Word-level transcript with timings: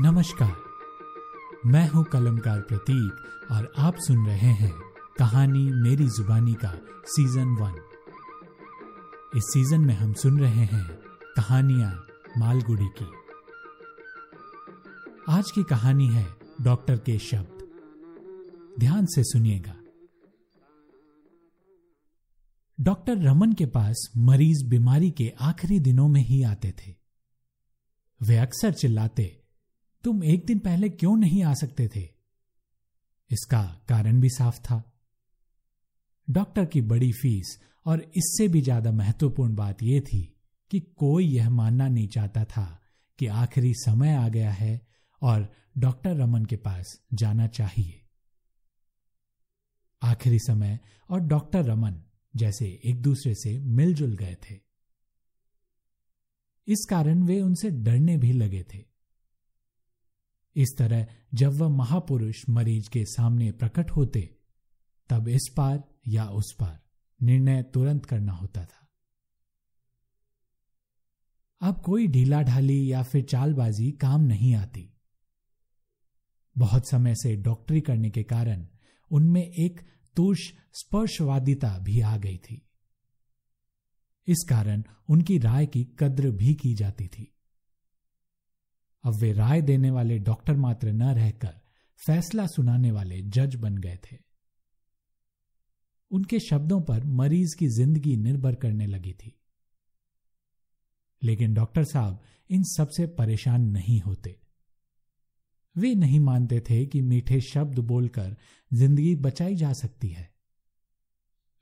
नमस्कार। 0.00 0.56
मैं 1.66 1.88
हूँ 1.88 2.04
कलमकार 2.04 2.60
प्रतीक 2.60 3.12
और 3.50 3.72
आप 3.78 3.94
सुन 3.98 4.26
रहे 4.26 4.52
हैं 4.52 4.72
कहानी 5.18 5.70
मेरी 5.72 6.06
जुबानी 6.06 6.54
का 6.54 6.80
सीज़न 7.04 7.48
वन। 7.48 7.74
इस 9.36 9.42
सीज़न 9.44 9.80
में 9.80 9.94
हम 9.94 10.12
सुन 10.12 10.40
रहे 10.40 10.64
हैं 10.64 10.84
कहानियाँ 11.36 12.06
मालगुड़ी 12.38 12.88
की। 13.02 13.06
आज 15.28 15.50
की 15.50 15.62
कहानी 15.62 16.08
है 16.08 16.36
डॉक्टर 16.60 16.96
के 16.96 17.18
शब्द। 17.18 17.66
ध्यान 18.80 19.06
से 19.06 19.24
सुनिएगा। 19.24 19.76
डॉक्टर 22.80 23.16
रमन 23.16 23.52
के 23.52 23.66
पास 23.66 24.12
मरीज़ 24.16 24.66
बीमारी 24.66 25.10
के 25.10 25.32
आखिरी 25.40 25.80
दिनों 25.80 26.08
में 26.08 26.20
ही 26.20 26.42
आते 26.42 26.74
थे। 26.78 26.94
वे 28.22 28.36
अक्सर 28.36 28.72
चिल्लाते 28.72 29.42
तुम 30.06 30.24
एक 30.24 30.44
दिन 30.46 30.58
पहले 30.58 30.88
क्यों 30.88 31.16
नहीं 31.16 31.42
आ 31.44 31.54
सकते 31.54 31.88
थे? 31.88 32.00
इसका 33.30 33.62
कारण 33.88 34.20
भी 34.20 34.28
साफ़ 34.30 34.60
था। 34.60 34.92
डॉक्टर 36.30 36.64
की 36.64 36.80
बड़ी 36.80 37.12
फ़ीस 37.12 37.58
और 37.86 38.00
इससे 38.16 38.48
भी 38.48 38.60
ज़्यादा 38.60 38.92
महत्वपूर्ण 38.92 39.54
बात 39.54 39.82
यह 39.82 40.00
थी 40.00 40.36
कि 40.70 40.80
कोई 40.80 41.26
यह 41.26 41.50
मानना 41.50 41.88
नहीं 41.88 42.08
चाहता 42.08 42.44
था 42.44 42.82
कि 43.18 43.26
आखिरी 43.26 43.74
समय 43.74 44.14
आ 44.14 44.28
गया 44.28 44.50
है 44.50 44.88
और 45.22 45.52
डॉक्टर 45.78 46.16
रमन 46.16 46.44
के 46.44 46.56
पास 46.56 47.02
जाना 47.14 47.46
चाहिए। 47.46 48.06
आखिरी 50.02 50.38
समय 50.38 50.80
और 51.10 51.20
डॉक्टर 51.20 51.64
रमन 51.64 52.02
जैसे 52.36 52.80
एक 52.84 53.02
दूसरे 53.02 53.34
से 53.34 53.58
मिलजुल 53.58 54.16
गए 54.16 54.36
थे। 54.50 54.60
इस 56.68 56.86
कारण 56.90 57.22
वे 57.22 57.40
उनसे 57.40 57.70
डरने 57.70 58.16
भी 58.16 58.32
लगे 58.32 58.62
थे। 58.74 58.95
इस 60.56 60.76
तरह 60.78 61.06
जब 61.34 61.52
वह 61.52 61.68
महापुरुष 61.68 62.48
मरीज़ 62.48 62.90
के 62.90 63.04
सामने 63.04 63.52
प्रकट 63.52 63.90
होते, 63.90 64.36
तब 65.08 65.28
इस 65.28 65.54
पार 65.56 65.84
या 66.08 66.24
उस 66.24 66.56
पार 66.60 66.82
निर्णय 67.22 67.62
तुरंत 67.62 68.06
करना 68.06 68.32
होता 68.32 68.64
था। 68.64 68.88
अब 71.60 71.82
कोई 71.82 72.06
ढीला 72.06 72.42
ढाली 72.42 72.92
या 72.92 73.02
फिर 73.02 73.24
चालबाजी 73.24 73.92
काम 73.92 74.20
नहीं 74.20 74.54
आती। 74.54 74.92
बहुत 76.58 76.88
समय 76.88 77.14
से 77.14 77.36
डॉक्टरी 77.36 77.80
करने 77.80 78.10
के 78.10 78.22
कारण 78.22 78.66
उनमें 79.10 79.42
एक 79.42 79.80
तुष 80.16 80.38
स्पर्शवादिता 80.72 81.78
भी 81.78 82.00
आ 82.00 82.16
गई 82.16 82.38
थी। 82.38 82.62
इस 84.26 84.46
कारण 84.48 84.82
उनकी 85.08 85.38
राय 85.38 85.66
की 85.66 85.84
कद्र 85.84 86.30
भी 86.30 86.54
की 86.54 86.74
जाती 86.74 87.08
थी। 87.08 87.35
अब 89.06 89.14
वे 89.14 89.32
राय 89.32 89.62
देने 89.62 89.90
वाले 89.90 90.18
डॉक्टर 90.18 90.56
मात्र 90.56 90.92
न 90.92 91.02
रहकर 91.02 91.60
फैसला 92.06 92.46
सुनाने 92.46 92.90
वाले 92.90 93.22
जज 93.22 93.54
बन 93.54 93.78
गए 93.78 93.96
थे। 93.96 94.16
उनके 96.10 96.40
शब्दों 96.40 96.80
पर 96.80 97.04
मरीज़ 97.04 97.56
की 97.56 97.68
ज़िंदगी 97.68 98.16
निर्भर 98.16 98.54
करने 98.54 98.86
लगी 98.86 99.12
थी। 99.12 99.40
लेकिन 101.22 101.54
डॉक्टर 101.54 101.84
साहब 101.84 102.22
इन 102.50 102.62
सबसे 102.62 103.06
परेशान 103.06 103.62
नहीं 103.62 104.00
होते। 104.00 104.40
वे 105.76 105.94
नहीं 105.94 106.20
मानते 106.20 106.60
थे 106.60 106.86
कि 106.86 107.02
मीठे 107.02 107.40
शब्द 107.40 107.78
बोलकर 107.78 108.36
ज़िंदगी 108.72 109.14
बचाई 109.14 109.54
जा 109.54 109.72
सकती 109.72 110.08
है। 110.08 110.34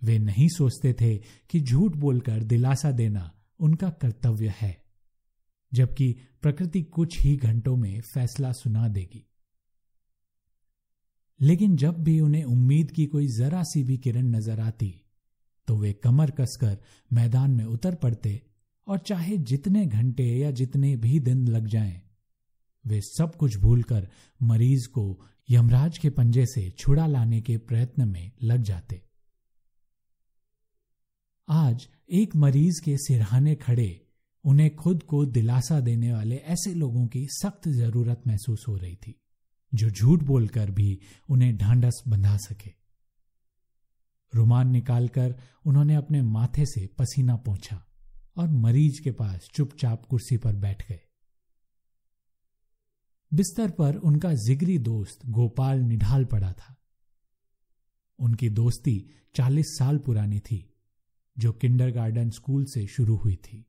वे 0.03 0.19
नहीं 0.19 0.49
सोचते 0.49 0.93
थे 0.93 1.19
कि 1.51 1.61
झूठ 1.61 1.97
बोलकर 1.97 2.43
दिलासा 2.43 2.91
देना 2.91 3.33
उनका 3.61 3.91
कर्तव्य 3.91 4.55
है। 4.57 4.84
जबकि 5.75 6.13
प्रकृति 6.43 6.83
कुछ 6.83 7.21
ही 7.21 7.37
घंटों 7.37 7.77
में 7.77 8.01
फैसला 8.15 8.53
सुना 8.53 8.89
देगी। 8.89 9.25
लेकिन 11.41 11.77
जब 11.77 12.03
भी 12.05 12.19
उन्हें 12.21 12.45
उम्मीद 12.45 12.91
की 12.91 13.07
कोई 13.07 13.27
जरा 13.29 13.63
सी 13.63 13.83
भी 13.83 13.97
किरण 13.99 14.27
नज़र 14.27 14.61
आती 14.61 14.95
तो 15.69 15.77
वे 15.77 15.93
कमर 15.93 16.31
कसकर 16.31 16.77
मैदान 17.11 17.51
में 17.51 17.65
उतर 17.65 17.95
पड़ते 17.95 18.41
और 18.87 18.99
चाहे 18.99 19.37
जितने 19.39 19.85
घंटे 19.87 20.25
या 20.25 20.51
जितने 20.51 20.95
भी 20.97 21.19
दिन 21.21 21.47
लग 21.49 21.67
जाएँ, 21.67 22.01
वे 22.85 23.01
सब 23.01 23.35
कुछ 23.35 23.57
भूलकर 23.57 24.09
मरीज़ 24.41 24.89
को 24.89 25.05
यमराज 25.49 25.99
के 25.99 26.11
पंजे 26.11 26.47
से 26.47 26.71
छुड़ा 26.71 27.07
लाने 27.07 27.41
के 27.41 27.57
प्रयत्न 27.59 28.09
में 28.09 28.31
लग 28.43 28.63
जाते। 28.63 29.03
आज 31.49 31.89
एक 32.11 32.37
मरीज़ 32.37 32.81
के 32.85 32.97
सिरहाने 32.99 33.55
खड़े 33.55 34.04
उन्हें 34.45 34.77
खुद 34.77 35.03
को 35.03 35.25
दिलासा 35.27 35.81
देने 35.81 36.13
वाले 36.13 36.37
ऐसे 36.37 36.75
लोगों 36.75 37.07
की 37.07 37.27
सख्त 37.31 37.69
ज़रूरत 37.69 38.23
महसूस 38.27 38.65
हो 38.69 38.77
रही 38.77 38.97
थी, 38.97 39.21
जो 39.75 39.91
झूठ 39.91 40.23
बोलकर 40.23 40.71
भी 40.71 41.01
उन्हें 41.29 41.57
ढांढस 41.57 42.03
बंधा 42.09 42.37
सके। 42.37 42.73
रुमाल 44.35 44.67
निकालकर 44.67 45.37
उन्होंने 45.67 45.95
अपने 45.95 46.23
माथे 46.23 46.67
से 46.67 46.87
पसीना 46.87 47.37
पहुँचा 47.37 47.87
और 48.37 48.49
मरीज़ 48.49 49.03
के 49.03 49.11
पास 49.11 49.49
चुपचाप 49.55 50.05
कुर्सी 50.05 50.37
पर 50.37 50.57
बैठ 50.57 50.89
गए। 50.89 51.01
बिस्तर 53.35 53.71
पर 53.71 53.97
उनका 53.97 54.35
जिगरी 54.35 54.79
दोस्त 54.79 55.27
गोपाल 55.27 55.81
निढाल 55.81 56.25
पड़ा 56.25 56.53
था। 56.53 56.77
उनकी 58.19 58.49
दोस्ती 58.49 59.11
चालीस 59.35 59.67
साल 59.79 59.99
पुरानी 59.99 60.41
थी, 60.41 60.75
जो 61.39 61.53
किंडरगार्टन 61.53 62.31
स्कूल 62.31 62.65
से 62.65 62.87
शुरू 62.87 63.17
हुई 63.17 63.37
थी। 63.37 63.67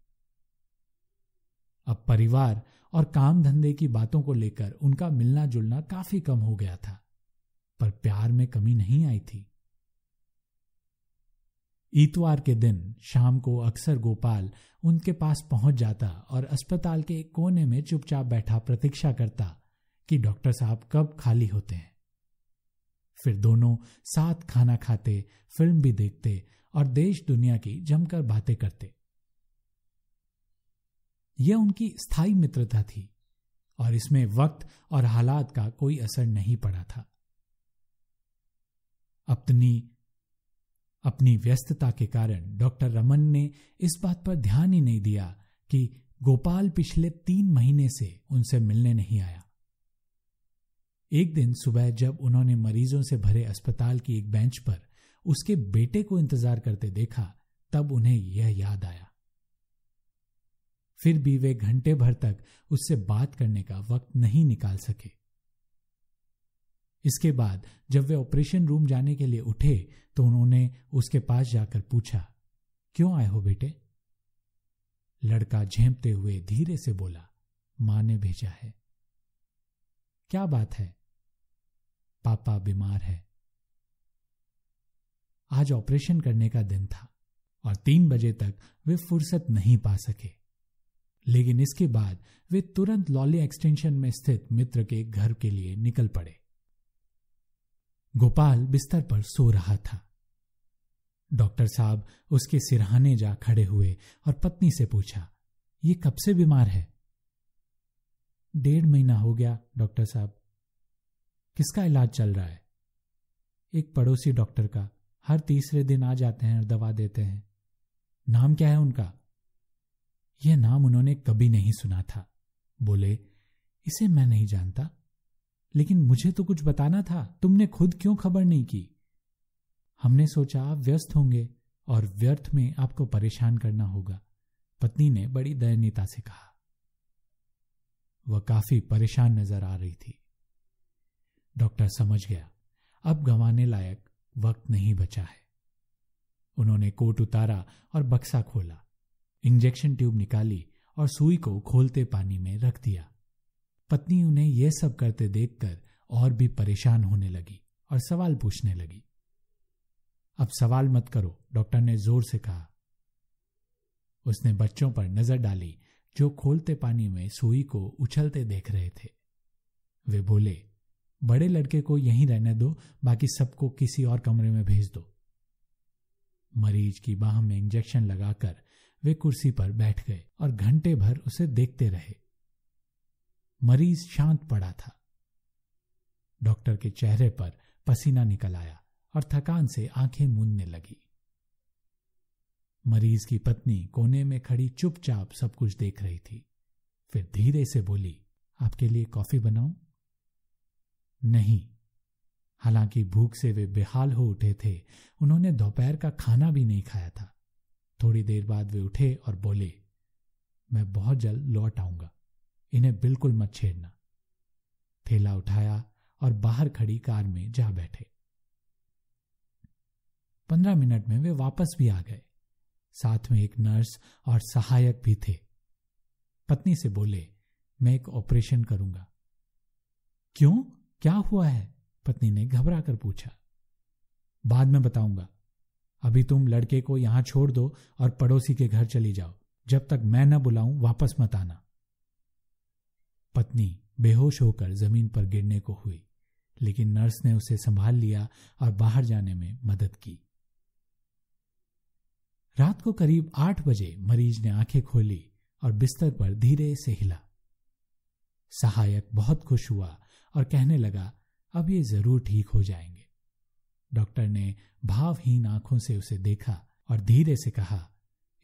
अब 1.88 2.04
परिवार 2.08 2.62
और 2.94 3.06
काम 3.06 3.42
धंधे 3.44 3.74
की 3.74 3.88
बातों 3.88 4.22
को 4.22 4.34
लेकर 4.34 4.72
उनका 4.72 5.10
मिलना 5.10 5.46
जुलना 5.46 5.82
काफ़ी 5.82 6.20
कम 6.22 6.40
हो 6.40 6.56
गया 6.56 6.76
था, 6.78 7.00
पर 7.80 7.90
प्यार 7.92 8.32
में 8.32 8.48
कमी 8.48 8.76
नहीं 8.76 9.06
आई 9.06 9.20
थी। 9.20 9.46
इतवार 11.94 12.40
के 12.40 12.56
दिन 12.56 12.96
शाम 13.04 13.40
को 13.40 13.58
अक्सर 13.58 13.98
गोपाल 13.98 14.50
उनके 14.84 15.12
पास 15.12 15.48
पहुँच 15.52 15.76
जाता 15.76 16.08
और 16.08 16.46
अस्पताल 16.46 17.04
के 17.04 17.20
एक 17.20 17.32
कोने 17.36 17.66
में 17.66 17.82
चुपचाप 17.82 18.26
बैठा 18.26 18.58
प्रतीक्षा 18.60 19.12
करता 19.14 19.46
कि 20.10 20.18
डॉक्टर 20.18 20.52
साहब 20.52 20.82
कब 20.92 21.16
खाली 21.20 21.48
होते 21.48 21.76
हैं। 21.76 21.92
फिर 23.18 23.36
दोनों 23.36 23.76
साथ 24.06 24.36
खाना 24.50 24.76
खाते, 24.76 25.26
फ़िल्म 25.58 25.82
भी 25.82 25.92
देखते 25.92 26.44
और 26.74 26.88
देश 26.88 27.24
दुनिया 27.28 27.58
की 27.58 27.80
जमकर 27.82 28.22
बातें 28.22 28.56
करते। 28.56 28.94
यह 31.40 31.56
उनकी 31.56 31.90
स्थायी 32.00 32.34
मित्रता 32.34 32.84
थी 32.84 33.10
और 33.80 33.96
इसमें 33.96 34.26
वक्त 34.26 34.68
और 34.92 35.06
हालात 35.06 35.52
का 35.52 35.68
कोई 35.70 35.98
असर 35.98 36.26
नहीं 36.26 36.56
पड़ा 36.58 36.84
था। 36.84 37.06
अपनी 39.28 39.92
अपनी 41.06 41.36
व्यस्तता 41.38 41.90
के 41.92 42.06
कारण 42.08 42.58
डॉक्टर 42.58 42.92
रमन 42.92 43.22
ने 43.22 43.50
इस 43.80 44.00
बात 44.04 44.24
पर 44.26 44.36
ध्यान 44.36 44.74
ही 44.74 44.80
नहीं 44.82 45.02
दिया 45.02 45.26
कि 45.72 45.86
गोपाल 46.22 46.70
पिछले 46.70 47.10
तीन 47.10 47.52
महीने 47.52 47.88
से 47.90 48.08
उनसे 48.32 48.60
मिलने 48.60 48.94
नहीं 48.94 49.20
आया। 49.20 49.44
एक 51.12 51.34
दिन 51.34 51.54
सुबह 51.54 51.90
जब 51.92 52.18
उन्होंने 52.22 52.56
मरीजों 52.56 53.02
से 53.02 53.18
भरे 53.18 53.44
अस्पताल 53.44 54.00
की 54.00 54.18
एक 54.18 54.32
बेंच 54.32 54.58
पर 54.58 54.82
उसके 55.26 55.56
बेटे 55.56 56.04
को 56.04 56.20
इंतज़ार 56.20 56.60
करते 56.60 56.90
देखा, 56.90 57.24
तब 57.74 57.92
उन्हें 57.92 58.16
यह 58.16 58.58
याद 58.60 58.86
आया। 58.86 59.05
फिर 61.00 61.20
भी 61.20 61.38
वे 61.38 61.54
घंटे 61.54 61.94
भर 61.96 62.14
तक 62.14 62.38
उससे 62.72 62.96
बात 63.06 63.36
करने 63.36 63.64
का 63.64 63.80
वक्त 63.90 64.16
नहीं 64.16 64.44
निकाल 64.46 64.78
सके। 64.78 65.12
इसके 67.06 67.32
बाद 67.32 67.66
जब 67.92 68.06
वे 68.06 68.16
ऑपरेशन 68.16 68.68
रूम 68.68 68.86
जाने 68.88 69.16
के 69.16 69.26
लिए 69.26 69.40
उठे 69.42 69.78
तो 70.18 70.24
उन्होंने 70.24 70.70
उसके 70.94 71.20
पास 71.22 71.48
जाकर 71.48 71.82
पूछा, 71.82 72.26
क्यों 72.96 73.14
आए 73.18 73.28
हो 73.28 73.42
बेटे? 73.42 73.74
लड़का 75.24 75.64
झेपते 75.66 76.12
हुए 76.12 76.40
धीरे 76.40 76.78
से 76.78 76.94
बोला, 76.94 77.28
माँ 77.80 78.02
ने 78.04 78.18
भेजा 78.18 78.50
है। 78.62 78.74
क्या 80.32 80.46
बात 80.46 80.74
है? 80.74 80.96
पापा 82.26 82.58
बीमार 82.60 83.02
है। 83.02 83.24
आज 85.52 85.72
ऑपरेशन 85.72 86.20
करने 86.22 86.50
का 86.50 86.62
दिन 86.64 86.86
था 86.88 87.08
और 87.64 87.76
तीन 87.76 88.08
बजे 88.10 88.32
तक 88.34 88.54
वे 88.86 88.96
फुर्सत 89.00 89.46
नहीं 89.50 89.78
पा 89.78 89.96
सके। 89.98 90.45
लेकिन 91.28 91.60
इसके 91.60 91.88
बाद 91.88 92.18
वे 92.52 92.62
तुरंत 92.62 93.10
लॉली 93.10 93.38
एक्सटेंशन 93.38 93.94
में 93.94 94.12
स्थित 94.12 94.52
मित्र 94.52 94.84
के 94.84 95.04
घर 95.04 95.34
के 95.34 95.52
लिए 95.52 95.76
निकल 95.76 96.08
पड़े। 96.08 96.40
गोपाल 98.16 98.66
बिस्तर 98.66 99.02
पर 99.02 99.22
सो 99.22 99.50
रहा 99.52 99.76
था। 99.76 100.02
डॉक्टर 101.34 101.68
साहब 101.68 102.08
उसके 102.32 102.60
सिरहाने 102.60 103.16
जा 103.16 103.34
खड़े 103.34 103.64
हुए 103.64 103.98
और 104.28 104.34
पत्नी 104.34 104.72
से 104.72 104.86
पूछा, 104.86 105.30
ये 105.84 105.94
कब 105.94 106.14
से 106.16 106.34
बीमार 106.34 106.68
है? 106.68 106.94
डेढ़ 108.56 108.86
महीना 108.86 109.18
हो 109.18 109.34
गया, 109.34 109.60
डॉक्टर 109.78 110.06
साहब। 110.06 110.42
किसका 111.58 111.84
इलाज 111.86 112.10
चल 112.10 112.34
रहा 112.34 112.46
है? 112.46 112.64
एक 113.74 113.94
पड़ोसी 113.96 114.32
डॉक्टर 114.32 114.68
का। 114.68 114.90
हर 115.28 115.40
तीसरे 115.40 115.84
दिन 115.84 116.04
आ 116.04 116.14
जाते 116.14 116.46
हैं 116.46 116.58
और 116.58 116.64
दवा 116.64 116.92
देते 116.92 117.22
हैं। 117.22 117.44
नाम 118.30 118.56
क्या 118.56 118.70
है 118.70 118.80
उनका? 118.80 119.14
यह 120.46 120.56
नाम 120.56 120.86
उन्होंने 120.86 121.16
कभी 121.16 121.50
नहीं 121.50 121.72
सुना 121.72 122.02
था। 122.02 122.32
बोले, 122.82 123.14
इसे 123.88 124.08
मैं 124.08 124.28
नहीं 124.28 124.48
जानता। 124.48 124.90
लेकिन 125.76 126.02
मुझे 126.02 126.32
तो 126.32 126.44
कुछ 126.44 126.64
बताना 126.64 127.02
था। 127.02 127.40
तुमने 127.42 127.68
खुद 127.68 128.00
क्यों 128.02 128.16
खबर 128.16 128.46
नहीं 128.46 128.66
की? 128.66 128.90
हमने 130.04 130.28
सोचा, 130.28 130.64
आप 130.64 130.78
व्यस्त 130.78 131.16
होंगे 131.16 131.50
और 131.88 132.06
व्यर्थ 132.08 132.50
में 132.54 132.74
आपको 132.80 133.06
परेशान 133.06 133.58
करना 133.58 133.84
होगा। 133.84 134.22
पत्नी 134.82 135.10
ने 135.10 135.28
बड़ी 135.28 135.54
दयनीयता 135.54 136.06
से 136.06 136.22
कहा। 136.22 136.58
वह 138.28 138.40
काफ़ी 138.40 138.80
परेशान 138.80 139.40
नज़र 139.40 139.64
आ 139.64 139.76
रही 139.76 139.94
थी। 139.94 140.20
डॉक्टर 141.58 141.88
समझ 141.88 142.28
गया। 142.28 142.52
अब 143.04 143.24
गंवाने 143.24 143.66
लायक 143.66 144.10
वक्त 144.38 144.70
नहीं 144.70 144.94
बचा 144.94 145.24
है। 145.24 145.46
उन्होंने 146.58 146.92
कोट 146.92 147.22
उतारा 147.22 147.66
और 147.94 148.04
बक्सा 148.04 148.42
खोला। 148.42 148.85
इंजेक्शन 149.46 149.96
ट्यूब 149.96 150.16
निकाली 150.16 150.66
और 150.98 151.08
सुई 151.08 151.38
को 151.38 151.60
खोलते 151.60 152.06
पानी 152.06 152.38
में 152.38 152.58
रख 152.58 152.82
दिया। 152.84 153.08
पत्नी 153.90 154.24
उन्हें 154.24 154.46
यह 154.46 154.70
सब 154.72 154.96
करते 154.96 155.28
देखकर 155.28 155.78
और 156.10 156.34
भी 156.34 156.48
परेशान 156.48 157.04
होने 157.04 157.30
लगी 157.30 157.60
और 157.92 158.00
सवाल 158.00 158.36
पूछने 158.36 158.74
लगी। 158.74 159.04
अब 160.40 160.48
सवाल 160.60 160.90
मत 160.90 161.10
करो, 161.10 161.40
डॉक्टर 161.54 161.82
ने 161.82 161.98
ज़ोर 161.98 162.24
से 162.24 162.38
कहा। 162.38 162.68
उसने 164.26 164.54
बच्चों 164.54 164.92
पर 164.92 165.08
नज़र 165.08 165.38
डाली 165.38 165.78
जो 166.16 166.30
खोलते 166.30 166.76
पानी 166.76 167.08
में 167.08 167.30
सुई 167.30 167.64
को 167.64 167.86
उछलते 168.00 168.44
देख 168.44 168.72
रहे 168.72 168.90
थे। 168.90 169.10
वे 170.08 170.22
बोले, 170.22 170.62
बड़े 171.24 171.48
लड़के 171.48 171.82
को 171.82 171.98
यहीं 171.98 172.28
रहने 172.28 172.54
दो, 172.54 172.80
बाकी 173.04 173.28
सबको 173.28 173.70
किसी 173.70 174.04
और 174.04 174.20
कमरे 174.20 174.50
में 174.50 174.64
भेज 174.66 174.92
दो। 174.94 175.12
मरीज़ 176.54 177.02
की 177.02 177.16
बाह 177.16 177.42
में 177.42 177.58
इंजेक्शन 177.58 178.06
लगाकर 178.06 178.56
वे 179.06 179.14
कुर्सी 179.14 179.52
पर 179.52 179.72
बैठ 179.72 180.08
गए 180.08 180.26
और 180.40 180.52
घंटे 180.52 180.96
भर 180.96 181.18
उसे 181.18 181.48
देखते 181.48 181.90
रहे। 181.90 182.14
मरीज़ 183.64 184.08
शांत 184.08 184.44
पड़ा 184.44 184.72
था। 184.72 185.00
डॉक्टर 186.44 186.78
के 186.78 186.90
चेहरे 186.90 187.30
पर 187.30 187.50
पसीना 187.88 188.24
निकल 188.24 188.56
आया 188.56 188.84
और 189.16 189.24
थकान 189.24 189.68
से 189.68 189.88
आँखें 189.88 190.28
मूंदने 190.28 190.66
लगी। 190.66 191.04
मरीज़ 192.88 193.28
की 193.28 193.38
पत्नी 193.38 193.86
कोने 193.86 194.24
में 194.24 194.42
खड़ी 194.42 194.70
चुपचाप 194.70 195.32
सब 195.32 195.56
कुछ 195.56 195.76
देख 195.76 196.04
रही 196.04 196.20
थी। 196.20 196.46
फिर 197.10 197.32
धीरे 197.34 197.66
से 197.66 197.82
बोली, 197.82 198.22
आपके 198.62 198.88
लिए 198.88 199.06
कॉफ़ी 199.06 199.40
बनाऊँ? 199.40 199.88
नहीं। 201.24 201.70
हालाँकि 202.58 203.04
भूख 203.04 203.36
से 203.36 203.52
वे 203.52 203.66
बेहाल 203.66 204.12
हो 204.12 204.26
उठे 204.26 204.54
थे। 204.54 204.82
उन्होंने 205.22 205.52
दोपहर 205.52 205.96
का 205.96 206.10
खाना 206.10 206.52
भी 206.52 206.66
नहीं 206.66 206.84
खाया 206.84 207.10
था। 207.10 207.32
थोड़ी 208.04 208.24
देर 208.24 208.46
बाद 208.46 208.72
वे 208.72 208.80
उठे 208.80 209.14
और 209.28 209.36
बोले, 209.36 209.82
मैं 210.74 210.94
बहुत 210.94 211.18
जल्द 211.18 211.46
लौट 211.46 211.80
आऊँगा। 211.80 212.12
इन्हें 212.74 213.00
बिल्कुल 213.00 213.34
मत 213.34 213.54
छेड़ना। 213.54 213.92
थैला 215.12 215.36
उठाया 215.36 215.86
और 216.22 216.34
बाहर 216.34 216.70
खड़ी 216.70 217.00
कार 217.00 217.24
में 217.24 217.52
जा 217.52 217.72
बैठे। 217.72 218.06
पंद्रह 220.50 220.76
मिनट 220.76 221.08
में 221.08 221.18
वे 221.18 221.32
वापस 221.32 221.76
भी 221.78 221.88
आ 221.88 222.02
गए। 222.02 222.22
साथ 222.94 223.20
में 223.32 223.42
एक 223.42 223.60
नर्स 223.60 224.00
और 224.26 224.40
सहायक 224.40 225.02
भी 225.04 225.16
थे। 225.16 225.40
पत्नी 226.50 226.76
से 226.76 226.90
बोले, 226.90 227.34
मैं 227.82 227.96
एक 227.96 228.10
ऑपरेशन 228.10 228.64
करूँगा। 228.64 229.08
क्यों? 230.36 230.64
क्या 231.02 231.14
हुआ 231.14 231.48
है? 231.48 231.76
पत्नी 232.06 232.32
ने 232.32 232.46
घबरा 232.46 232.82
कर 232.82 232.96
पूछा। 232.96 233.32
बाद 234.46 234.68
में 234.68 234.82
बताऊँगा। 234.82 235.30
अभी 236.06 236.24
तुम 236.24 236.48
लड़के 236.48 236.82
को 236.82 236.98
यहाँ 236.98 237.22
छोड़ 237.22 237.52
दो 237.52 237.76
और 238.00 238.10
पड़ोसी 238.10 238.54
के 238.56 238.68
घर 238.68 238.86
चली 238.86 239.14
जाओ। 239.14 239.34
जब 239.68 239.88
तक 239.88 240.02
मैं 240.04 240.26
न 240.26 240.38
बुलाऊं, 240.38 240.80
वापस 240.80 241.16
मत 241.20 241.36
आना। 241.36 241.62
पत्नी 243.36 243.80
बेहोश 244.00 244.42
होकर 244.42 244.74
ज़मीन 244.74 245.08
पर 245.08 245.26
गिरने 245.26 245.60
को 245.60 245.74
हुई, 245.74 246.04
लेकिन 246.62 246.92
नर्स 246.92 247.26
ने 247.26 247.34
उसे 247.34 247.58
संभाल 247.58 247.96
लिया 247.96 248.28
और 248.62 248.72
बाहर 248.72 249.06
जाने 249.06 249.34
में 249.34 249.60
मदद 249.64 249.96
की। 249.96 250.20
रात 252.58 252.82
को 252.82 252.94
करीब 252.94 253.32
आठ 253.36 253.68
बजे 253.68 253.96
मरीज़ 254.00 254.42
ने 254.42 254.50
आँखें 254.50 254.82
खोली 254.82 255.26
और 255.64 255.72
बिस्तर 255.72 256.12
पर 256.12 256.34
धीरे 256.34 256.76
से 256.76 256.92
हिला। 256.92 257.20
सहायक 258.52 259.08
बहुत 259.14 259.44
खुश 259.44 259.72
हुआ 259.72 259.98
और 260.36 260.44
कहने 260.44 260.78
लगा, 260.78 261.14
अब 261.54 261.70
ये 261.70 261.82
ज़रूर 261.84 262.22
ठीक 262.22 262.50
हो 262.50 262.64
जाएँगे। 262.64 262.95
डॉक्टर 263.96 264.28
ने 264.28 264.54
भावहीन 264.86 265.46
आँखों 265.46 265.78
से 265.80 265.96
उसे 265.98 266.18
देखा 266.18 266.62
और 266.90 267.02
धीरे 267.02 267.36
से 267.36 267.52
कहा, 267.52 267.80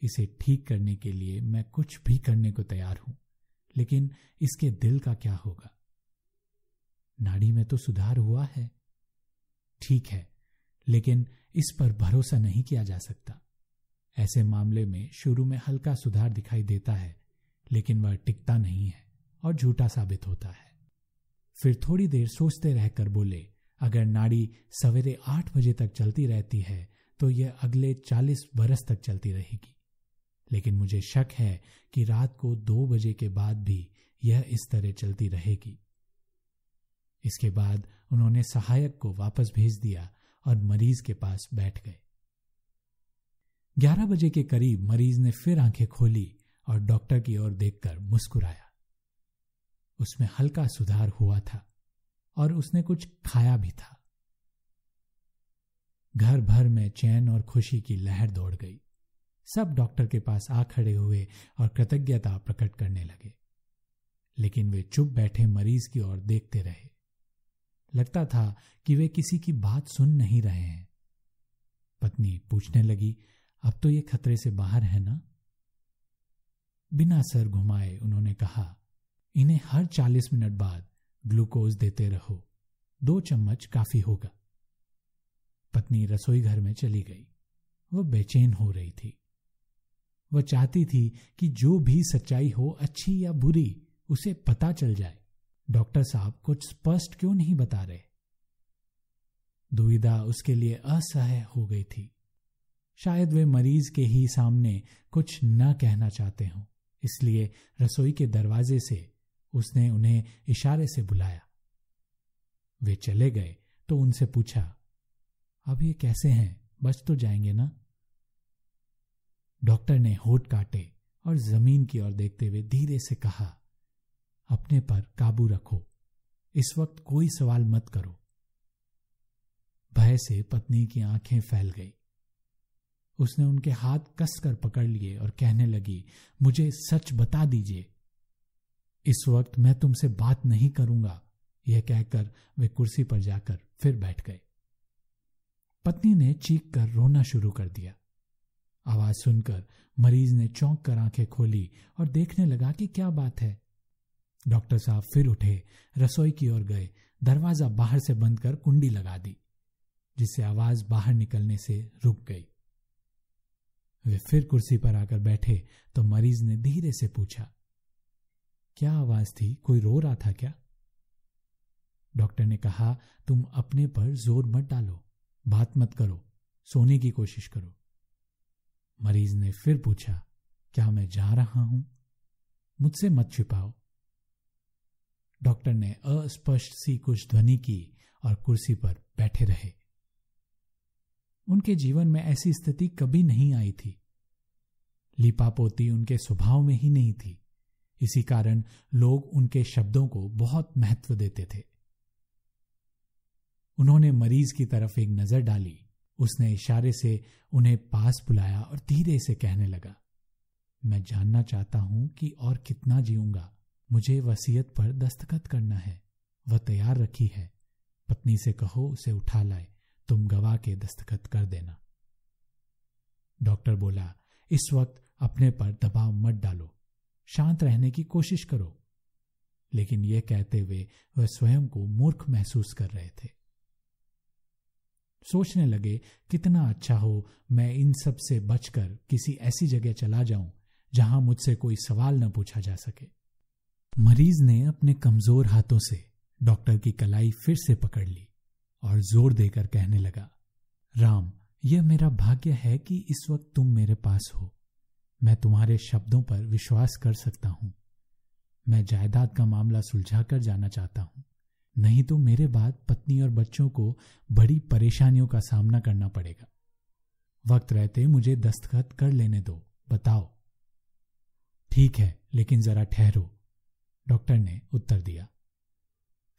इसे 0.02 0.26
ठीक 0.40 0.66
करने 0.66 0.94
के 0.96 1.12
लिए 1.12 1.40
मैं 1.40 1.64
कुछ 1.64 1.98
भी 2.06 2.18
करने 2.18 2.52
को 2.52 2.62
तैयार 2.62 2.98
हूँ, 2.98 3.16
लेकिन 3.76 4.10
इसके 4.40 4.70
दिल 4.70 4.98
का 4.98 5.14
क्या 5.14 5.34
होगा? 5.36 5.70
नाड़ी 7.18 7.50
में 7.52 7.64
तो 7.64 7.76
सुधार 7.76 8.16
हुआ 8.16 8.46
है। 8.56 8.70
ठीक 9.82 10.06
है, 10.06 10.28
लेकिन 10.86 11.26
इस 11.54 11.76
पर 11.78 11.92
भरोसा 11.92 12.38
नहीं 12.38 12.62
किया 12.62 12.82
जा 12.84 12.98
सकता। 12.98 13.38
ऐसे 14.16 14.42
मामले 14.42 14.84
में 14.84 15.08
शुरू 15.12 15.44
में 15.44 15.60
हल्का 15.68 15.94
सुधार 15.94 16.30
दिखाई 16.30 16.62
देता 16.62 16.92
है, 16.92 17.14
लेकिन 17.66 18.02
वह 18.02 18.14
टिकता 18.16 18.56
नहीं 18.58 18.86
है 18.86 19.04
और 19.42 19.54
झूठा 19.54 19.88
साबित 19.88 20.26
होता 20.26 20.48
है। 20.48 20.70
फिर 21.56 21.80
थोड़ी 21.88 22.08
देर 22.08 22.28
सोचते 22.28 22.72
रहकर 22.74 23.08
बोले 23.08 23.51
अगर 23.82 24.04
नाड़ी 24.04 24.50
सवेरे 24.82 25.18
आठ 25.26 25.56
बजे 25.56 25.72
तक 25.72 25.86
चलती 25.86 26.26
रहती 26.26 26.60
है 26.60 26.88
तो 27.18 27.30
यह 27.30 27.50
अगले 27.50 27.94
चालीस 27.94 28.46
बरस 28.56 28.84
तक 28.88 29.00
चलती 29.00 29.32
रहेगी। 29.32 29.76
लेकिन 30.52 30.74
मुझे 30.74 31.00
शक 31.00 31.28
है 31.32 31.62
कि 31.92 32.04
रात 32.04 32.36
को 32.36 32.56
दो 32.56 32.86
बजे 32.86 33.12
के 33.12 33.28
बाद 33.28 33.64
भी 33.64 33.90
यह 34.24 34.44
इस 34.48 34.68
तरह 34.70 34.92
चलती 34.92 35.28
रहेगी। 35.28 35.86
इसके 37.24 37.50
बाद 37.50 37.86
उन्होंने 38.12 38.42
सहायक 38.42 38.98
को 38.98 39.12
वापस 39.12 39.52
भेज 39.54 39.78
दिया 39.78 40.14
और 40.46 40.56
मरीज़ 40.56 41.02
के 41.02 41.14
पास 41.14 41.48
बैठ 41.54 41.84
गए। 41.84 41.96
ग्यारह 43.78 44.06
बजे 44.06 44.30
के 44.30 44.42
करीब 44.42 44.80
मरीज़ 44.80 45.20
ने 45.20 45.30
फिर 45.30 45.58
आँखें 45.58 45.86
खोली 45.86 46.36
और 46.68 46.80
डॉक्टर 46.80 47.20
की 47.20 47.36
ओर 47.36 47.52
देखकर 47.52 47.98
मुस्कुराया। 47.98 48.64
उसमें 50.00 50.28
हल्का 50.38 50.66
सुधार 50.66 51.08
हुआ 51.08 51.40
था। 51.40 51.71
और 52.36 52.52
उसने 52.52 52.82
कुछ 52.82 53.08
खाया 53.26 53.56
भी 53.56 53.70
था। 53.70 54.02
घर 56.16 56.40
भर 56.40 56.68
में 56.68 56.90
चैन 56.90 57.28
और 57.28 57.42
खुशी 57.42 57.80
की 57.80 57.96
लहर 57.96 58.30
दौड़ 58.30 58.54
गई। 58.54 58.80
सब 59.54 59.74
डॉक्टर 59.74 60.06
के 60.06 60.20
पास 60.20 60.50
आ 60.50 60.62
खड़े 60.62 60.92
हुए 60.92 61.28
और 61.60 61.68
कृतज्ञता 61.68 62.38
प्रकट 62.38 62.76
करने 62.76 63.04
लगे। 63.04 63.34
लेकिन 64.38 64.70
वे 64.70 64.82
चुप 64.82 65.08
बैठे 65.08 65.46
मरीज़ 65.46 65.90
की 65.90 66.00
ओर 66.00 66.20
देखते 66.20 66.62
रहे। 66.62 66.88
लगता 67.94 68.26
था 68.26 68.56
कि 68.86 68.96
वे 68.96 69.08
किसी 69.08 69.38
की 69.38 69.52
बात 69.52 69.88
सुन 69.88 70.08
नहीं 70.08 70.42
रहे 70.42 70.60
हैं। 70.60 70.88
पत्नी 72.02 72.38
पूछने 72.50 72.82
लगी, 72.82 73.16
अब 73.62 73.72
तो 73.82 73.90
ये 73.90 74.00
खतरे 74.00 74.36
से 74.36 74.50
बाहर 74.50 74.82
है 74.82 75.00
ना? 75.00 75.20
बिना 76.94 77.22
सर 77.22 77.48
घुमाए 77.48 77.98
उन्होंने 77.98 78.34
कहा, 78.34 78.76
इन्हें 79.34 79.60
हर 79.64 79.86
चालीस 79.86 80.32
मिनट 80.32 80.52
बाद 80.52 80.91
ग्लूकोज 81.26 81.76
देते 81.76 82.08
रहो। 82.08 82.48
दो 83.04 83.20
चम्मच 83.20 83.66
काफ़ी 83.66 84.00
होगा। 84.00 84.30
पत्नी 85.74 86.06
रसोई 86.06 86.40
घर 86.40 86.60
में 86.60 86.72
चली 86.72 87.02
गई। 87.02 87.28
वह 87.92 88.02
बेचैन 88.02 88.52
हो 88.52 88.70
रही 88.70 88.90
थी। 88.90 89.18
वह 90.32 90.42
चाहती 90.42 90.84
थी 90.84 91.12
कि 91.38 91.48
जो 91.48 91.78
भी 91.78 92.04
सच्चाई 92.04 92.50
हो, 92.50 92.78
अच्छी 92.80 93.24
या 93.24 93.32
बुरी, 93.32 93.82
उसे 94.08 94.34
पता 94.34 94.72
चल 94.72 94.94
जाए। 94.94 95.18
डॉक्टर 95.70 96.02
साहब 96.02 96.40
कुछ 96.42 96.68
स्पष्ट 96.68 97.14
क्यों 97.14 97.34
नहीं 97.34 97.54
बता 97.54 97.82
रहे? 97.82 98.00
दुविधा 99.74 100.22
उसके 100.22 100.54
लिए 100.54 100.74
असह्य 100.74 101.46
हो 101.56 101.66
गई 101.66 101.84
थी। 101.84 102.14
शायद 102.96 103.32
वे 103.32 103.44
मरीज़ 103.44 103.92
के 103.92 104.02
ही 104.02 104.28
सामने 104.28 104.82
कुछ 105.10 105.40
न 105.44 105.72
कहना 105.72 106.08
चाहते 106.08 106.46
हों। 106.46 106.64
इसलिए 107.02 107.52
रसोई 107.80 108.12
के 108.12 108.26
दरवाजे 108.26 108.80
से 108.80 109.11
उसने 109.54 109.90
उन्हें 109.90 110.24
इशारे 110.48 110.86
से 110.86 111.02
बुलाया। 111.02 111.40
वे 112.82 112.94
चले 112.94 113.30
गए 113.30 113.56
तो 113.88 113.96
उनसे 113.96 114.26
पूछा 114.26 114.76
अब 115.66 115.82
ये 115.82 115.92
कैसे 115.92 116.28
हैं? 116.28 116.70
बच 116.82 117.02
तो 117.06 117.14
जाएँगे 117.14 117.52
ना? 117.52 117.70
डॉक्टर 119.64 119.98
ने 119.98 120.14
होठ 120.14 120.46
काटे 120.46 120.92
और 121.26 121.36
ज़मीन 121.36 121.84
की 121.84 122.00
ओर 122.00 122.12
देखते 122.12 122.46
हुए 122.46 122.62
धीरे 122.62 122.98
से 122.98 123.14
कहा, 123.14 123.60
अपने 124.48 124.80
पर 124.80 125.00
काबू 125.00 125.46
रखो। 125.48 125.86
इस 126.54 126.74
वक्त 126.78 127.02
कोई 127.06 127.28
सवाल 127.28 127.64
मत 127.64 127.88
करो। 127.88 128.18
भय 129.96 130.16
से 130.18 130.42
पत्नी 130.42 130.86
की 130.86 131.00
आँखें 131.00 131.40
फैल 131.40 131.70
गई। 131.70 131.94
उसने 133.18 133.44
उनके 133.44 133.70
हाथ 133.70 133.98
कसकर 134.18 134.54
पकड़ 134.54 134.86
लिए 134.86 135.16
और 135.18 135.30
कहने 135.30 135.66
लगी, 135.66 136.04
मुझे 136.42 136.70
सच 136.72 137.12
बता 137.12 137.44
दीजिए 137.44 137.91
इस 139.06 139.24
वक्त 139.28 139.58
मैं 139.58 139.74
तुमसे 139.74 140.08
बात 140.08 140.44
नहीं 140.46 140.70
करूँगा, 140.70 141.20
यह 141.66 141.80
कहकर 141.80 142.30
वे 142.58 142.68
कुर्सी 142.68 143.04
पर 143.04 143.18
जाकर 143.18 143.58
फिर 143.80 143.96
बैठ 143.96 144.26
गए। 144.26 144.40
पत्नी 145.84 146.14
ने 146.14 146.32
चीख 146.32 146.70
कर 146.74 146.88
रोना 146.88 147.22
शुरू 147.22 147.50
कर 147.50 147.68
दिया। 147.68 147.94
आवाज़ 148.86 149.16
सुनकर 149.16 149.64
मरीज़ 149.98 150.34
ने 150.34 150.48
चौंक 150.48 150.80
कर 150.80 150.98
आँखें 150.98 151.26
खोली 151.26 151.70
और 151.98 152.08
देखने 152.08 152.46
लगा 152.46 152.72
कि 152.72 152.86
क्या 152.86 153.10
बात 153.10 153.40
है। 153.40 153.60
डॉक्टर 154.48 154.78
साहब 154.78 155.02
फिर 155.02 155.26
उठे, 155.26 155.62
रसोई 155.98 156.30
की 156.30 156.48
ओर 156.48 156.62
गए, 156.62 156.88
दरवाज़ा 157.24 157.68
बाहर 157.68 157.98
से 157.98 158.14
बंद 158.14 158.40
कर 158.40 158.54
कुंडी 158.54 158.88
लगा 158.90 159.18
दी, 159.18 159.36
जिससे 160.18 160.42
आवाज़ 160.42 160.84
बाहर 160.84 161.14
निकलने 161.14 161.56
से 161.56 161.80
रुक 162.04 162.24
गई। 162.24 162.46
वे 164.04 164.18
फिर 164.18 164.44
कुर्सी 164.44 164.76
पर 164.78 164.94
आकर 164.94 165.18
बैठे 165.18 165.62
तो 165.94 166.02
मरीज़ 166.02 166.44
ने 166.44 166.56
धीरे 166.56 166.92
से 166.92 167.08
पूछा 167.08 167.50
क्या 168.76 168.92
आवाज़ 168.92 169.32
थी? 169.32 169.54
कोई 169.54 169.80
रो 169.80 170.00
रहा 170.00 170.14
था 170.14 170.32
क्या? 170.32 170.54
डॉक्टर 172.16 172.44
ने 172.44 172.56
कहा, 172.56 173.00
तुम 173.26 173.42
अपने 173.42 173.86
पर 173.86 174.14
ज़ोर 174.14 174.46
मत 174.46 174.64
डालो। 174.64 175.04
बात 175.48 175.76
मत 175.76 175.94
करो। 175.94 176.28
सोने 176.64 176.98
की 176.98 177.10
कोशिश 177.10 177.48
करो। 177.48 177.76
मरीज़ 179.02 179.36
ने 179.36 179.52
फिर 179.52 179.78
पूछा, 179.78 180.26
क्या 180.74 180.90
मैं 180.90 181.08
जा 181.08 181.34
रहा 181.34 181.60
हूँ? 181.60 181.98
मुझसे 182.80 183.10
मत 183.10 183.32
छिपाओ। 183.32 183.74
डॉक्टर 185.42 185.72
ने 185.74 185.92
अस्पष्ट 185.92 186.72
सी 186.72 186.98
कुछ 186.98 187.28
ध्वनि 187.28 187.58
की 187.58 187.96
और 188.24 188.34
कुर्सी 188.34 188.74
पर 188.74 189.02
बैठे 189.18 189.44
रहे। 189.44 189.72
उनके 191.48 191.74
जीवन 191.74 192.08
में 192.08 192.22
ऐसी 192.22 192.52
स्थिति 192.52 192.88
कभी 192.88 193.22
नहीं 193.22 193.54
आई 193.54 193.72
थी। 193.72 194.00
लिपापोती 195.18 195.90
उनके 195.90 196.18
स्वभाव 196.18 196.62
में 196.62 196.74
ही 196.74 196.90
नहीं 196.90 197.12
थी। 197.12 197.41
इसी 198.02 198.22
कारण 198.22 198.62
लोग 198.94 199.26
उनके 199.34 199.64
शब्दों 199.64 200.06
को 200.08 200.28
बहुत 200.28 200.72
महत्व 200.78 201.14
देते 201.14 201.46
थे। 201.54 201.62
उन्होंने 203.78 204.10
मरीज़ 204.12 204.54
की 204.54 204.64
तरफ़ 204.64 205.00
एक 205.00 205.08
नज़र 205.08 205.40
डाली। 205.40 205.78
उसने 206.18 206.52
इशारे 206.52 206.92
से 206.92 207.24
उन्हें 207.52 207.76
पास 207.88 208.22
बुलाया 208.28 208.60
और 208.60 208.78
धीरे 208.88 209.18
से 209.18 209.34
कहने 209.34 209.66
लगा, 209.66 209.94
मैं 210.82 211.02
जानना 211.02 211.42
चाहता 211.42 211.78
हूँ 211.78 212.08
कि 212.08 212.28
और 212.30 212.56
कितना 212.58 213.00
जीऊँगा। 213.00 213.52
मुझे 213.90 214.20
वसीयत 214.20 214.74
पर 214.76 214.92
दस्तखत 214.92 215.46
करना 215.46 215.76
है। 215.76 216.00
वह 216.46 216.58
तैयार 216.58 216.98
रखी 216.98 217.26
है। 217.26 217.50
पत्नी 218.08 218.36
से 218.38 218.52
कहो, 218.52 218.88
उसे 218.88 219.12
उठा 219.12 219.42
लाए। 219.42 219.66
तुम 220.08 220.26
गवाह 220.26 220.56
के 220.56 220.74
दस्तखत 220.76 221.26
कर 221.26 221.44
देना। 221.44 221.76
डॉक्टर 223.42 223.74
बोला, 223.74 224.12
इस 224.50 224.68
वक्त 224.72 225.02
अपने 225.20 225.50
पर 225.50 225.72
दबाव 225.72 226.12
मत 226.12 226.34
डालो। 226.34 226.74
शांत 227.28 227.62
रहने 227.62 227.90
की 227.90 228.02
कोशिश 228.02 228.44
करो। 228.44 228.78
लेकिन 229.72 230.04
यह 230.04 230.20
कहते 230.20 230.58
हुए 230.58 230.86
वह 231.16 231.26
स्वयं 231.26 231.66
को 231.68 231.84
मूर्ख 231.86 232.28
महसूस 232.28 232.72
कर 232.72 232.90
रहे 232.90 233.08
थे। 233.08 233.28
सोचने 235.26 235.66
लगे, 235.66 236.00
कितना 236.30 236.68
अच्छा 236.68 236.96
हो, 236.96 237.28
मैं 237.52 237.72
इन 237.74 237.92
सबसे 237.92 238.40
बचकर 238.40 238.88
किसी 239.10 239.32
ऐसी 239.32 239.66
जगह 239.66 239.92
चला 239.92 240.22
जाऊँ, 240.22 240.52
जहाँ 240.92 241.20
मुझसे 241.20 241.54
कोई 241.54 241.76
सवाल 241.76 242.14
न 242.14 242.30
पूछा 242.30 242.60
जा 242.60 242.74
सके। 242.76 243.06
मरीज़ 243.92 244.42
ने 244.42 244.62
अपने 244.64 244.94
कमज़ोर 244.94 245.46
हाथों 245.46 245.78
से 245.78 246.04
डॉक्टर 246.40 246.78
की 246.78 246.92
कलाई 246.92 247.30
फिर 247.30 247.56
से 247.56 247.74
पकड़ 247.74 248.06
ली 248.08 248.28
और 248.82 249.00
ज़ोर 249.00 249.32
देकर 249.32 249.66
कहने 249.66 249.98
लगा, 249.98 250.28
राम, 250.94 251.32
यह 251.64 251.82
मेरा 251.82 252.08
भाग्य 252.08 252.52
है 252.52 252.78
कि 252.78 252.96
इस 253.10 253.26
वक्त 253.30 253.50
तुम 253.54 253.66
मेरे 253.66 253.94
पास 253.94 254.30
हो। 254.34 254.50
मैं 255.24 255.36
तुम्हारे 255.36 255.78
शब्दों 255.78 256.22
पर 256.22 256.46
विश्वास 256.46 256.96
कर 256.96 257.12
सकता 257.12 257.48
हूँ। 257.48 257.72
मैं 258.68 258.84
जायदाद 258.84 259.36
का 259.36 259.44
मामला 259.44 259.80
सुलझा 259.80 260.22
कर 260.22 260.38
जाना 260.38 260.68
चाहता 260.68 261.02
हूँ। 261.02 261.24
नहीं 261.78 262.02
तो 262.04 262.18
मेरे 262.18 262.46
बाद 262.46 262.78
पत्नी 262.88 263.20
और 263.20 263.30
बच्चों 263.30 263.68
को 263.68 263.98
बड़ी 264.32 264.58
परेशानियों 264.58 265.26
का 265.26 265.40
सामना 265.40 265.80
करना 265.80 266.08
पड़ेगा। 266.08 266.46
वक्त 267.46 267.72
रहते 267.72 268.06
मुझे 268.06 268.36
दस्तखत 268.36 268.92
कर 268.92 269.12
लेने 269.12 269.40
दो, 269.40 269.66
बताओ। 269.90 270.38
ठीक 271.70 271.98
है, 271.98 272.22
लेकिन 272.34 272.60
जरा 272.60 272.84
ठहरो। 272.84 273.38
डॉक्टर 274.08 274.38
ने 274.38 274.60
उत्तर 274.72 275.00
दिया। 275.00 275.28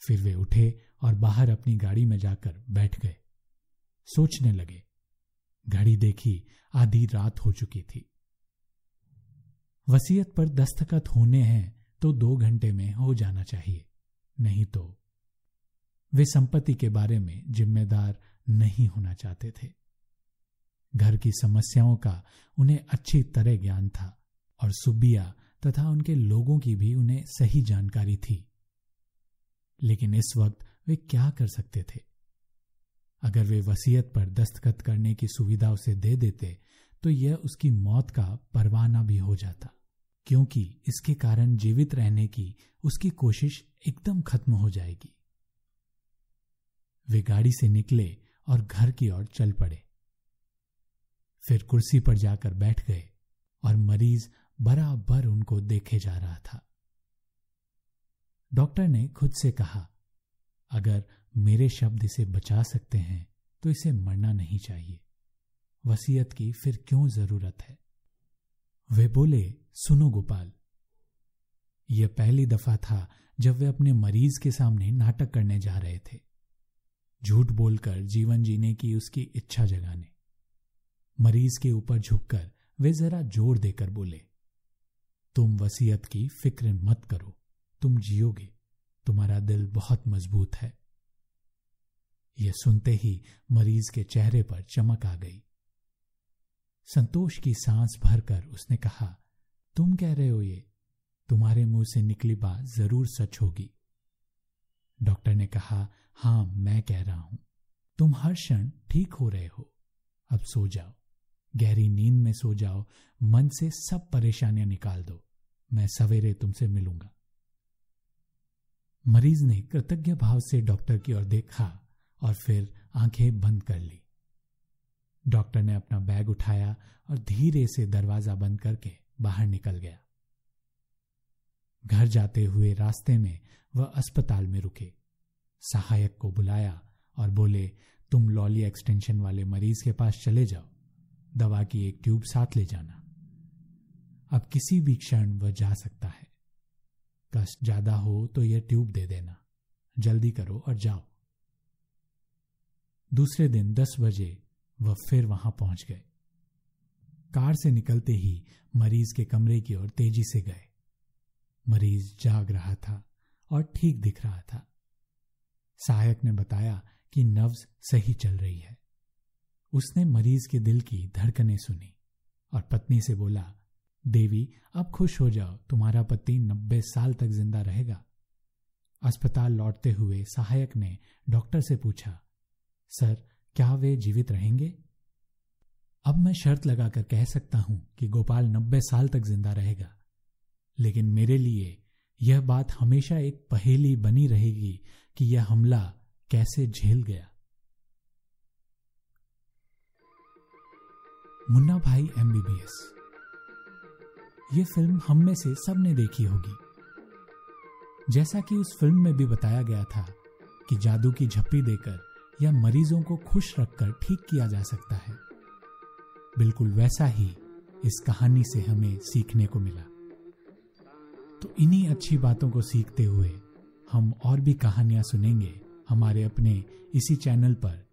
फिर 0.07 0.21
वे 0.21 0.33
उठे 0.33 0.81
और 1.01 1.15
बाहर 1.15 1.49
अपनी 1.49 1.75
गाड़ी 1.75 2.05
में 2.05 2.17
जाकर 2.17 2.63
बैठ 2.69 2.99
गए। 2.99 3.15
सोचने 4.05 4.51
लगे, 4.51 4.83
घड़ी 5.69 5.97
देखी, 5.97 6.47
आधी 6.73 7.05
रात 7.05 7.39
हो 7.39 7.51
चुकी 7.51 7.81
थी। 7.81 8.09
वसीयत 9.89 10.33
पर 10.33 10.49
दस्तखत 10.49 11.09
होने 11.09 11.43
हैं 11.43 11.85
तो 12.01 12.13
दो 12.13 12.35
घंटे 12.35 12.71
में 12.71 12.93
हो 12.93 13.13
जाना 13.13 13.43
चाहिए। 13.43 13.85
नहीं 14.39 14.65
तो 14.65 14.99
वे 16.13 16.25
संपत्ति 16.25 16.73
के 16.73 16.89
बारे 16.89 17.19
में 17.19 17.43
जिम्मेदार 17.47 18.19
नहीं 18.49 18.87
होना 18.87 19.13
चाहते 19.13 19.51
थे। 19.51 19.71
घर 20.95 21.17
की 21.17 21.31
समस्याओं 21.31 21.95
का 21.95 22.23
उन्हें 22.57 22.79
अच्छी 22.89 23.23
तरह 23.23 23.57
ज्ञान 23.57 23.89
था 23.89 24.23
और 24.63 24.71
सुबिया 24.71 25.35
तथा 25.65 25.89
उनके 25.89 26.15
लोगों 26.15 26.59
की 26.59 26.75
भी 26.75 26.93
उन्हें 26.93 27.23
सही 27.25 27.61
जानकारी 27.61 28.17
थी। 28.17 28.49
लेकिन 29.83 30.13
इस 30.13 30.33
वक्त 30.37 30.65
वे 30.87 30.95
क्या 30.95 31.29
कर 31.29 31.47
सकते 31.47 31.83
थे? 31.83 31.99
अगर 33.21 33.43
वे 33.43 33.61
वसीयत 33.61 34.11
पर 34.15 34.29
दस्तखत 34.29 34.81
करने 34.81 35.13
की 35.13 35.27
सुविधा 35.27 35.71
उसे 35.71 35.95
दे 35.95 36.15
देते 36.15 36.59
तो 37.03 37.09
यह 37.09 37.35
उसकी 37.35 37.69
मौत 37.69 38.11
का 38.11 38.25
परवाना 38.53 39.03
भी 39.03 39.17
हो 39.17 39.35
जाता, 39.35 39.69
क्योंकि 40.27 40.61
इसके 40.87 41.13
कारण 41.13 41.55
जीवित 41.57 41.95
रहने 41.95 42.27
की 42.27 42.55
उसकी 42.83 43.09
कोशिश 43.09 43.63
एकदम 43.87 44.21
खत्म 44.21 44.53
हो 44.53 44.69
जाएगी। 44.69 45.13
वे 47.07 47.21
गाड़ी 47.21 47.51
से 47.51 47.67
निकले 47.67 48.15
और 48.47 48.61
घर 48.61 48.91
की 48.91 49.09
ओर 49.09 49.25
चल 49.25 49.51
पड़े। 49.51 49.81
फिर 51.43 51.63
कुर्सी 51.63 51.99
पर 51.99 52.17
जाकर 52.17 52.53
बैठ 52.53 52.85
गए 52.87 53.03
और 53.63 53.75
मरीज़ 53.75 54.27
बराबर 54.59 55.25
उनको 55.25 55.59
देखे 55.61 55.99
जा 55.99 56.17
रहा 56.17 56.37
था। 56.45 56.59
डॉक्टर 58.51 58.87
ने 58.87 59.07
खुद 59.07 59.31
से 59.33 59.51
कहा, 59.51 59.87
अगर 60.71 61.03
मेरे 61.35 61.69
शब्द 61.69 62.03
इसे 62.03 62.25
बचा 62.25 62.63
सकते 62.63 62.97
हैं 62.97 63.25
तो 63.63 63.69
इसे 63.69 63.91
मरना 63.91 64.31
नहीं 64.33 64.59
चाहिए। 64.59 64.99
वसीयत 65.85 66.33
की 66.33 66.51
फिर 66.51 66.83
क्यों 66.87 67.07
ज़रूरत 67.07 67.61
है? 67.61 67.77
वे 68.91 69.07
बोले, 69.07 69.53
सुनो 69.73 70.09
गोपाल। 70.09 70.51
यह 71.89 72.07
पहली 72.07 72.45
दफ़ा 72.45 72.77
था 72.77 73.09
जब 73.39 73.55
वे 73.55 73.65
अपने 73.65 73.93
मरीज़ 73.93 74.39
के 74.43 74.51
सामने 74.51 74.91
नाटक 74.91 75.31
करने 75.31 75.59
जा 75.59 75.77
रहे 75.77 75.99
थे। 75.99 76.19
झूठ 77.23 77.51
बोलकर 77.51 78.01
जीवन 78.01 78.43
जीने 78.43 78.73
की 78.73 78.93
उसकी 78.95 79.21
इच्छा 79.21 79.65
जगाने। 79.65 80.11
मरीज़ 81.19 81.59
के 81.59 81.71
ऊपर 81.71 81.99
झुककर 81.99 82.51
वे 82.79 82.93
जरा 82.93 83.21
ज़ोर 83.21 83.57
देकर 83.57 83.89
बोले, 83.89 84.21
तुम 85.35 85.57
वसीयत 85.57 86.05
की 86.05 86.27
फ़िक्र 86.27 86.73
मत 86.73 87.05
करो। 87.05 87.37
तुम 87.81 87.97
जियोगे। 87.97 88.49
तुम्हारा 89.05 89.39
दिल 89.39 89.67
बहुत 89.67 90.07
मज़बूत 90.07 90.55
है। 90.55 90.77
यह 92.39 92.51
सुनते 92.55 92.91
ही 92.91 93.21
मरीज़ 93.51 93.91
के 93.91 94.03
चेहरे 94.03 94.43
पर 94.43 94.61
चमक 94.61 95.05
आ 95.05 95.15
गई। 95.15 95.43
संतोष 96.85 97.37
की 97.37 97.53
सांस 97.53 97.99
भरकर 98.03 98.45
उसने 98.45 98.77
कहा, 98.77 99.19
तुम 99.75 99.95
कह 99.95 100.13
रहे 100.13 100.29
हो 100.29 100.41
ये, 100.41 100.65
तुम्हारे 101.29 101.65
मुँह 101.65 101.83
से 101.83 102.01
निकली 102.01 102.35
बात 102.35 102.65
ज़रूर 102.65 103.07
सच 103.07 103.41
होगी। 103.41 103.71
डॉक्टर 105.03 105.35
ने 105.35 105.47
कहा, 105.47 105.89
हाँ, 106.13 106.45
मैं 106.45 106.83
कह 106.83 107.03
रहा 107.03 107.21
हूँ। 107.21 107.37
तुम 107.97 108.15
हर 108.15 108.33
क्षण 108.33 108.69
ठीक 108.69 109.13
हो 109.13 109.29
रहे 109.29 109.47
हो। 109.47 109.73
अब 110.29 110.39
सो 110.39 110.67
जाओ। 110.67 110.93
गहरी 111.55 111.89
नींद 111.89 112.13
में 112.13 112.33
सो 112.33 112.53
जाओ। 112.53 112.85
मन 113.23 113.49
से 113.49 113.69
सब 113.71 114.09
परेशानियाँ 114.09 114.67
निकाल 114.67 115.03
दो। 115.03 115.25
मैं 115.73 115.87
सवेरे 115.87 116.33
तुमसे 116.33 116.67
मिलूँगा। 116.67 117.15
मरीज़ 119.07 119.45
ने 119.45 119.61
कृतज्ञ 119.61 120.13
भाव 120.13 120.39
से 120.39 120.61
डॉक्टर 120.61 120.97
की 120.97 121.13
ओर 121.13 121.23
देखा 121.23 121.87
और 122.21 122.33
फिर 122.33 122.73
आँखें 122.95 123.39
बंद 123.39 123.63
कर 123.63 123.79
ली। 123.79 124.02
डॉक्टर 125.25 125.61
ने 125.61 125.73
अपना 125.73 125.99
बैग 125.99 126.29
उठाया 126.29 126.75
और 127.09 127.17
धीरे 127.17 127.65
से 127.67 127.85
दरवाज़ा 127.85 128.35
बंद 128.35 128.61
करके 128.61 128.91
बाहर 129.21 129.47
निकल 129.47 129.77
गया। 129.77 129.99
घर 131.85 132.07
जाते 132.07 132.43
हुए 132.45 132.73
रास्ते 132.73 133.17
में 133.17 133.39
वह 133.75 133.85
अस्पताल 133.85 134.47
में 134.47 134.59
रुके। 134.59 134.93
सहायक 135.63 136.17
को 136.17 136.31
बुलाया 136.31 136.81
और 137.17 137.29
बोले, 137.29 137.71
तुम 138.11 138.29
लॉली 138.29 138.63
एक्सटेंशन 138.63 139.21
वाले 139.21 139.43
मरीज़ 139.45 139.83
के 139.83 139.91
पास 139.91 140.21
चले 140.23 140.45
जाओ। 140.45 140.67
दवा 141.37 141.63
की 141.63 141.87
एक 141.87 141.99
ट्यूब 142.03 142.23
साथ 142.23 142.55
ले 142.55 142.65
जाना। 142.65 142.99
अब 144.31 144.49
किसी 144.53 144.79
भी 144.81 144.95
क्षण 144.95 145.33
वह 145.39 145.51
जा 145.51 145.73
सकता 145.73 146.07
है। 146.07 146.27
कष्ट 147.33 147.63
ज़्यादा 147.63 147.95
हो 147.95 148.27
तो 148.27 148.43
यह 148.43 148.59
ट्यूब 148.59 148.91
दे 148.91 149.05
देना। 149.07 149.35
जल्दी 149.99 150.31
करो 150.31 150.63
और 150.67 150.73
जाओ। 150.73 151.01
दूसरे 153.11 153.47
दिन 153.47 153.73
दस 153.73 153.95
बजे 153.99 154.37
वह 154.81 154.93
फिर 154.93 155.25
वहाँ 155.25 155.51
पहुँच 155.59 155.85
गए। 155.89 156.01
कार 157.33 157.55
से 157.55 157.71
निकलते 157.71 158.13
ही 158.13 158.43
मरीज़ 158.75 159.13
के 159.13 159.25
कमरे 159.25 159.61
की 159.61 159.75
ओर 159.75 159.89
तेज़ी 159.89 160.23
से 160.23 160.41
गए। 160.41 160.61
मरीज़ 161.69 162.13
जाग 162.19 162.51
रहा 162.51 162.75
था 162.75 163.03
और 163.51 163.63
ठीक 163.75 164.01
दिख 164.01 164.23
रहा 164.25 164.41
था। 164.41 164.67
सहायक 165.79 166.23
ने 166.23 166.31
बताया 166.31 166.81
कि 167.13 167.23
नब्ज 167.23 167.67
सही 167.81 168.13
चल 168.13 168.37
रही 168.37 168.59
है। 168.59 168.77
उसने 169.73 170.05
मरीज़ 170.05 170.47
के 170.49 170.59
दिल 170.59 170.81
की 170.81 171.07
धड़कनें 171.07 171.57
सुनी 171.57 171.93
और 172.53 172.61
पत्नी 172.61 173.01
से 173.01 173.15
बोला, 173.15 173.53
देवी, 174.07 174.49
अब 174.73 174.91
खुश 174.91 175.19
हो 175.21 175.29
जाओ, 175.29 175.57
तुम्हारा 175.57 176.03
पति 176.03 176.37
नब्बे 176.39 176.81
साल 176.81 177.13
तक 177.13 177.27
ज़िंदा 177.27 177.61
रहेगा। 177.61 178.03
अस्पताल 179.03 179.53
लौटते 179.53 179.91
हुए 179.91 180.23
सहायक 180.23 180.75
ने 180.75 180.97
डॉक्टर 181.29 181.61
से 181.61 181.75
पूछा, 181.75 182.19
सर 182.89 183.32
क्या 183.55 183.73
वे 183.75 183.95
जीवित 183.95 184.31
रहेंगे? 184.31 184.73
अब 186.05 186.17
मैं 186.17 186.33
शर्त 186.33 186.65
लगाकर 186.65 187.03
कह 187.03 187.25
सकता 187.25 187.57
हूँ 187.57 187.93
कि 187.99 188.07
गोपाल 188.07 188.45
नब्बे 188.45 188.81
साल 188.81 189.07
तक 189.07 189.19
ज़िंदा 189.19 189.51
रहेगा। 189.53 189.99
लेकिन 190.79 191.05
मेरे 191.05 191.37
लिए 191.37 191.83
यह 192.21 192.41
बात 192.41 192.71
हमेशा 192.71 193.17
एक 193.17 193.47
पहेली 193.51 193.95
बनी 193.95 194.27
रहेगी 194.27 194.81
कि 195.17 195.25
यह 195.25 195.45
हमला 195.49 195.93
कैसे 196.31 196.67
झेल 196.67 197.03
गया। 197.03 197.29
मुन्ना 201.51 201.77
भाई 201.77 202.09
एमबीबीएस 202.19 202.95
ये 204.53 204.63
फ़िल्म 204.63 205.01
हम 205.07 205.25
में 205.25 205.35
से 205.35 205.55
सबने 205.55 205.93
देखी 205.93 206.23
होगी। 206.23 206.55
जैसा 208.09 208.39
कि 208.39 208.55
उस 208.55 208.77
फ़िल्म 208.79 209.03
में 209.03 209.13
भी 209.13 209.25
बताया 209.25 209.61
गया 209.61 209.83
था 209.83 210.05
कि 210.69 210.75
जादू 210.75 211.11
की 211.11 211.27
झप्पी 211.27 211.61
देकर 211.61 212.12
या 212.41 212.51
मरीजों 212.51 213.01
को 213.01 213.17
खुश 213.17 213.59
रखकर 213.59 213.91
ठीक 213.91 214.19
किया 214.19 214.47
जा 214.47 214.63
सकता 214.63 214.95
है। 214.95 215.13
बिल्कुल 216.37 216.71
वैसा 216.71 217.05
ही 217.05 217.35
इस 217.85 218.03
कहानी 218.07 218.43
से 218.43 218.61
हमें 218.61 218.97
सीखने 218.97 219.45
को 219.45 219.59
मिला। 219.59 219.81
तो 221.41 221.53
इन्हीं 221.59 221.87
अच्छी 221.89 222.17
बातों 222.17 222.49
को 222.49 222.61
सीखते 222.61 223.03
हुए 223.03 223.31
हम 223.91 224.13
और 224.23 224.39
भी 224.39 224.53
कहानियाँ 224.53 225.03
सुनेंगे 225.03 225.61
हमारे 225.89 226.23
अपने 226.23 226.63
इसी 226.95 227.15
चैनल 227.15 227.53
पर, 227.53 227.85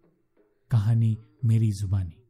कहानी 0.71 1.17
मेरी 1.45 1.71
जुबानी। 1.71 2.20